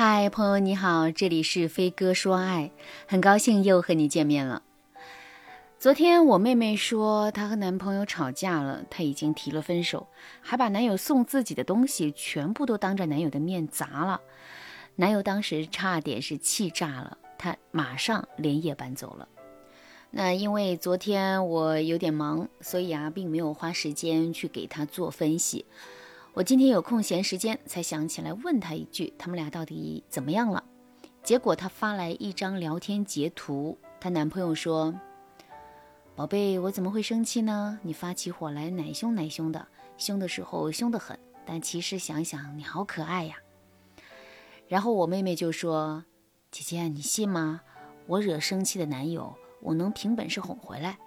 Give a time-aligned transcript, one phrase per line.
[0.00, 2.70] 嗨，朋友你好，这里是飞哥说爱，
[3.08, 4.62] 很高兴又和你见面了。
[5.76, 10.06] 昨天我妹妹说她和男朋友吵架了，她已经提了分手，
[10.40, 14.20] 还把男友送自己的东西全部都当着男友的面砸了。
[14.94, 19.26] 男友当时差点是气炸了，他马上连夜搬走了。
[20.12, 25.66] 那因为昨天我有点忙，所以啊，并没有花时间去给他做分析。
[26.38, 30.62] 我今天有空闲时间，才想起来问他一句：他们俩到底怎么样了？
[31.20, 34.94] 结果他发来一张聊天截图，她男朋友说
[36.14, 37.80] ：“宝贝，我怎么会生气呢？
[37.82, 39.66] 你发起火来奶凶奶凶的，
[39.96, 43.34] 凶的时候凶得很，但其实想想你好可爱呀。”
[44.68, 46.04] 然后我妹妹就说
[46.52, 47.62] ：“姐姐，你信吗？
[48.06, 51.00] 我惹生气的男友，我能凭本事哄回来。”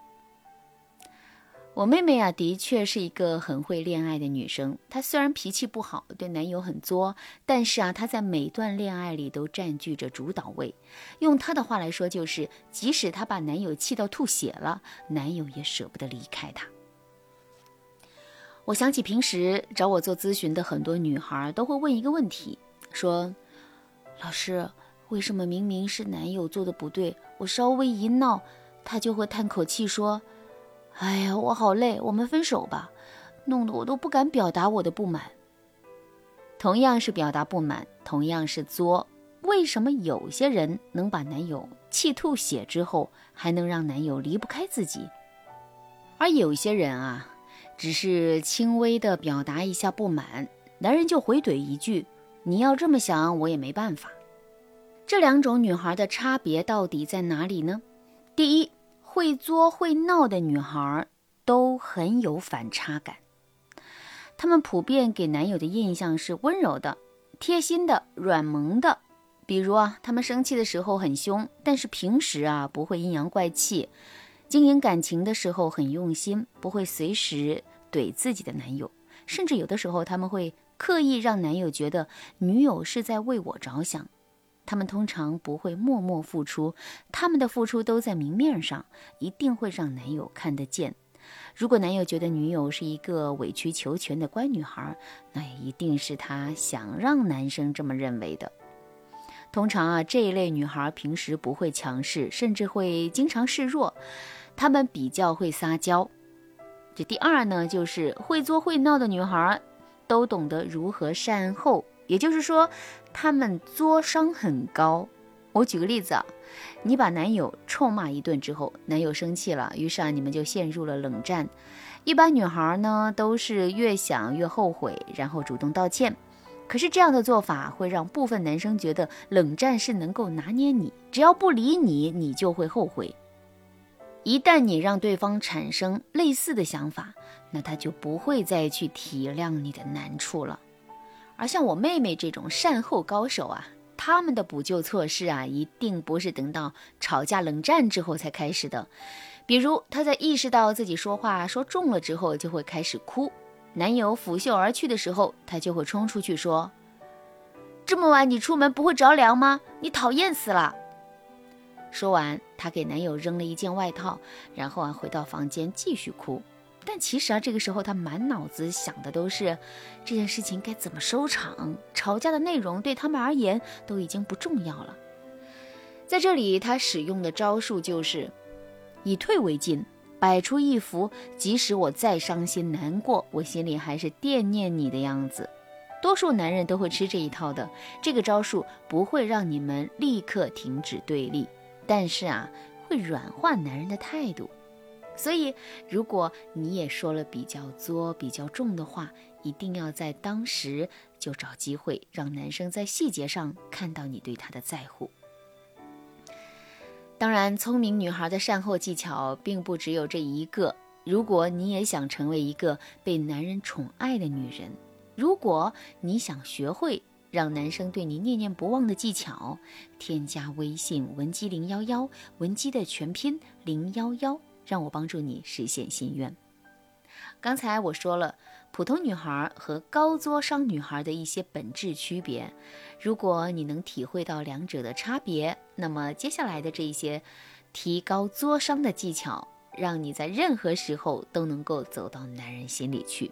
[1.74, 4.78] 我妹妹啊，的确是一个很会恋爱的女生。
[4.90, 10.76] 她虽然脾气不好，对男友很作，但是啊，她在每段恋爱里都占据着主导位。
[11.20, 16.68] 用她的话来说，就是即使她把男友气到吐血了，男友也舍不得离开她。
[18.66, 22.60] 我想起平时找我做咨询的很多女孩，都会问一个问题，
[22.92, 23.34] 说
[24.22, 24.70] ：“老师，
[25.08, 28.42] 为什么明明是男友做的不对，我稍微一闹，
[28.84, 30.22] 他就会叹口气说？”
[31.00, 32.92] 哎呀，我好累，我们分手吧，
[33.46, 35.24] 弄得我都不敢表达我的不满。
[36.60, 39.08] 同样是表达不满，同样是作，
[39.42, 45.10] 为什么有些人能把男友气吐血之后，还能让男友离不开自己，
[46.20, 47.28] 而有些人啊，
[47.78, 52.06] 只是轻微的表达一下不满，男人就回怼一句
[52.44, 54.12] ：“你要这么想，我也没办法。”
[55.08, 57.82] 这两种女孩的差别到底在哪里呢？
[58.36, 58.72] 第一。
[59.14, 61.06] 会作会闹的女孩
[61.44, 63.18] 都很有反差感，
[64.38, 66.98] 她们普遍给男友的印象是温柔的、
[67.38, 69.00] 贴心的、软萌的。
[69.46, 73.90] 比如啊，她们生气的时候很凶，但是平时啊不会阴阳怪气；
[74.48, 77.62] 经营感情的时候很用心，不会随时
[77.92, 78.90] 怼自己的男友。
[79.26, 82.08] 甚至有的时候，他们会刻意让男友觉得
[82.38, 84.08] 女友是在为我着想。
[84.72, 86.76] 他们通常不会默默付出，
[87.12, 88.86] 他们的付出都在明面上，
[89.20, 90.96] 一定会让男友看得见。
[91.54, 94.96] 如果男友觉得女友是一个委曲求全的乖女孩，
[95.34, 98.50] 那也一定是他想让男生这么认为的。
[99.52, 103.94] 通常啊，这一类女孩平时不会强势，甚至会经常示弱，
[104.56, 106.10] 她们比较会撒娇。
[106.96, 109.62] 这第二呢，就是会作会闹的女孩，
[110.08, 111.84] 都懂得如何善后。
[112.12, 112.70] 也就是说，
[113.14, 115.08] 他们作伤很高。
[115.54, 116.26] 我举个例子啊，
[116.84, 121.48] 你把男友臭骂一顿之后，男友生气了，于是啊，你们就陷入了冷战。
[122.04, 126.14] 一般女孩呢，都是越想越后悔，然后主动道歉。
[126.68, 133.16] 可是这样的做法会让部分男生觉得冷战是能够拿捏你，只要不理你，你就会后悔。
[134.24, 137.14] 一旦你让对方产生类似的想法，
[137.52, 140.60] 那他就不会再去体谅你的难处了。
[141.42, 143.66] 而像我妹妹这种善后高手啊，
[143.98, 148.88] 他们的补救措施啊，一定不是等到吵架冷战之后才开始的。
[149.48, 153.32] 比如，她在意识到自己说话说重了之后，就会开始哭。
[153.74, 156.70] 男友拂袖而去的时候，她就会冲出去说
[157.88, 159.62] ：“这么晚你出门不会着凉吗？
[159.80, 160.76] 你讨厌死了！”
[161.90, 164.20] 说完，她给男友扔了一件外套，
[164.54, 166.40] 然后啊，回到房间继续哭。
[166.86, 169.58] 但其实啊，这个时候他满脑子想的都是
[170.04, 174.98] 这件事情该怎么收场，吵架的内容对他们而言都已经不重要了。
[176.08, 178.30] 在这里，他使用的招数就是
[179.04, 179.86] 以退为进，
[180.20, 185.50] 摆出一副即使我再伤心难过，我心里还是惦念你的样子。
[186.02, 187.70] 多数男人都会吃这一套的。
[188.02, 191.48] 这个招数不会让你们立刻停止对立，
[191.86, 192.50] 但是啊，
[192.90, 194.50] 会软化男人的态度。
[195.22, 195.54] 所以，
[195.88, 199.12] 如果你也说了比较作、比较重的话，
[199.44, 200.90] 一定要在当时
[201.20, 205.12] 就找机会，让男生在细节上看到你对他的在乎。
[207.20, 210.76] 当然，聪明女孩的善后技巧并不只有这一个。
[211.04, 214.72] 如果你也想成为一个被男人宠爱的女人，
[215.16, 219.60] 如果你想学会让男生对你念念不忘的技巧，
[220.00, 222.10] 添加微信文姬零幺幺，
[222.40, 224.42] 文姬的全拼零幺幺。
[224.72, 226.34] 让我帮助你实现心愿。
[227.42, 228.36] 刚才我说了
[228.72, 232.54] 普通女孩和高作商女孩的一些本质区别，
[233.02, 237.22] 如果你能体会到两者的差别，那么接下来的这一些
[237.74, 239.46] 提高作商的技巧，
[239.78, 243.30] 让你在任何时候都能够走到男人心里去。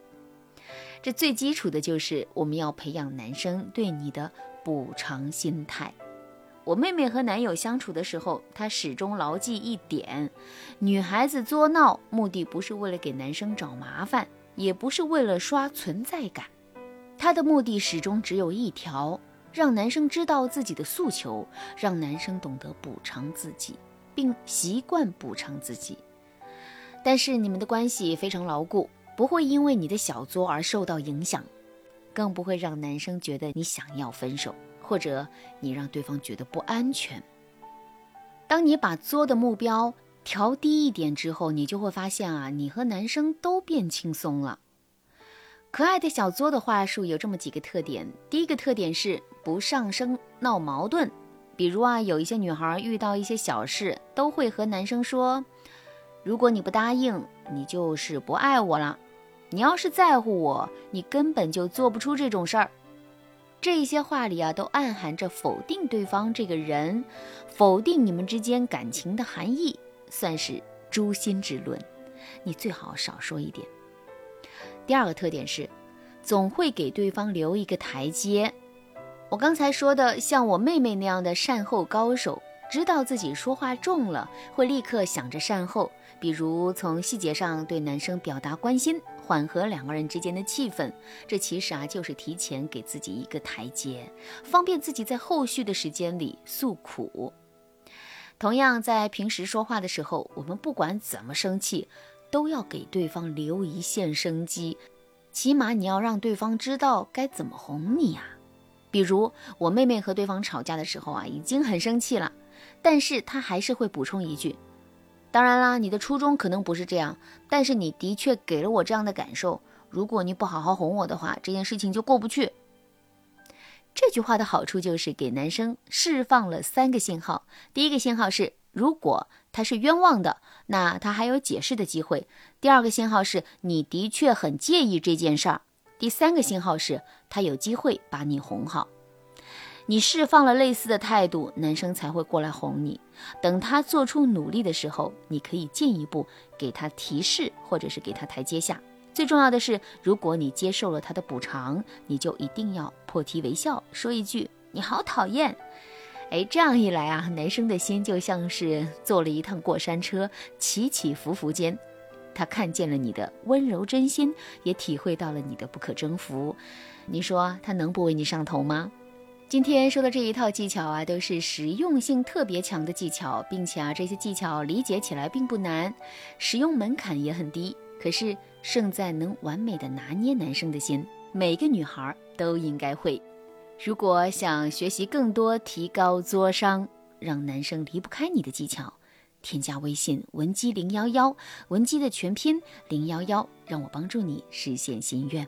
[1.02, 4.30] 这最基础的就是我们要培养男生对你的
[4.66, 5.94] 补偿心态。
[6.66, 10.30] 我妹妹和男友相处的时候，她始终牢记一点：
[10.78, 16.46] 女孩子作闹，目的不是为了给男生找麻烦，也不是为了刷存在感，
[17.18, 19.20] 她的目的始终只有一条，
[19.52, 23.76] 让男生知道自己的诉求，让男生懂得补偿自己，
[24.14, 25.98] 并习惯补偿自己。
[27.04, 31.44] 但是你们的关系非常牢固，不会因为你的小作而受到影响，
[32.14, 34.54] 更不会让男生觉得你想要分手。
[34.90, 35.28] 或者
[35.60, 37.22] 你让对方觉得不安全。
[38.48, 39.94] 当你把作的目标
[40.24, 44.58] 调低一点之后，你就会发现啊，你和男生都变轻松了。
[45.70, 51.12] 可爱的小作的话术有这么几个特点：第一个特点是不上升闹矛盾，
[51.56, 55.46] 比如啊，有一些女孩遇到一些小事，都会和男生说
[56.26, 58.98] ：“如果你不答应，你就是不爱我了。
[59.52, 62.72] 你要是在乎我，你根本就做不出这种事儿。”
[63.62, 67.04] 这些话里啊，都暗含着否定对方这个人，
[67.48, 69.78] 否定你们之间感情的含义，
[70.10, 71.80] 算是诛心之论。
[72.44, 73.68] 你最好少说一点。
[74.88, 75.70] 第二个特点是，
[76.24, 78.54] 总会给对方留一个台阶。
[79.30, 82.42] 我刚才说的，像我妹妹那样的善后高手。
[82.72, 90.92] 知道自己说话重了，会立刻想着善后，比如从细节上对男生表达关心，缓和两个人之间的气氛。
[91.28, 94.12] 这其实啊，就是提前给自己一个台阶，
[94.44, 97.32] 方便自己在后续的时间里诉苦。
[98.40, 101.88] 同样，在平时说话的时候，我们不管怎么生气，
[102.32, 104.80] 都要给对方留一线生机，
[105.32, 108.24] 起码你要让对方知道该怎么哄你呀。
[108.90, 112.32] 比如我妹妹和对方吵架的时候啊，已经很生气了。
[112.82, 114.56] 但是她还是会补充一句
[115.32, 117.18] ：“当然啦，你的初衷可能不是这样，
[117.48, 119.62] 但是你的确给了我这样的感受。
[119.90, 122.54] 如果你不好好哄我的话，这件事情就过不去。”
[123.94, 130.38] 这句话的好处就是给男生释放了三个信号：第一个信号是，如果他是冤枉的，
[130.68, 132.28] 那他还有解释的机会；
[132.62, 135.62] 第二个信号是你的确很介意这件事儿；
[135.98, 138.88] 第三个信号是他有机会把你哄好。
[139.90, 143.02] 你释放了类似的态度，男生才会过来哄你。
[143.42, 146.28] 等他做出努力的时候，你可以进一步
[146.60, 148.80] 给他提示，或者是给他台阶下。
[149.16, 155.58] 最重要的是，如果你接受了他的补偿，你就一定要破涕为笑，说一句“你好讨厌”。
[156.30, 161.76] 哎，这样一来啊，男生的心就像是坐了一趟过山车，起起伏伏间，
[162.36, 166.56] 他看见了你的温柔真心，也体会到了你的不可征服。
[167.08, 168.92] 你说他能不为你上头吗？
[169.50, 175.92] 今天说的这一套技巧啊，都是实用性特别强的技巧，并且啊，这些技巧理解起来并不难，
[176.38, 177.76] 使用门槛也很低。
[178.00, 183.20] 可是胜在能完美的拿捏男生的心，每个女孩都应该会。
[183.84, 186.88] 如果想学习更多提高作商，
[187.18, 188.94] 让男生离不开你的技巧，
[189.42, 191.36] 添加微信文姬零幺幺，
[191.70, 195.48] 文姬的全拼零幺幺，让我帮助你实现心愿。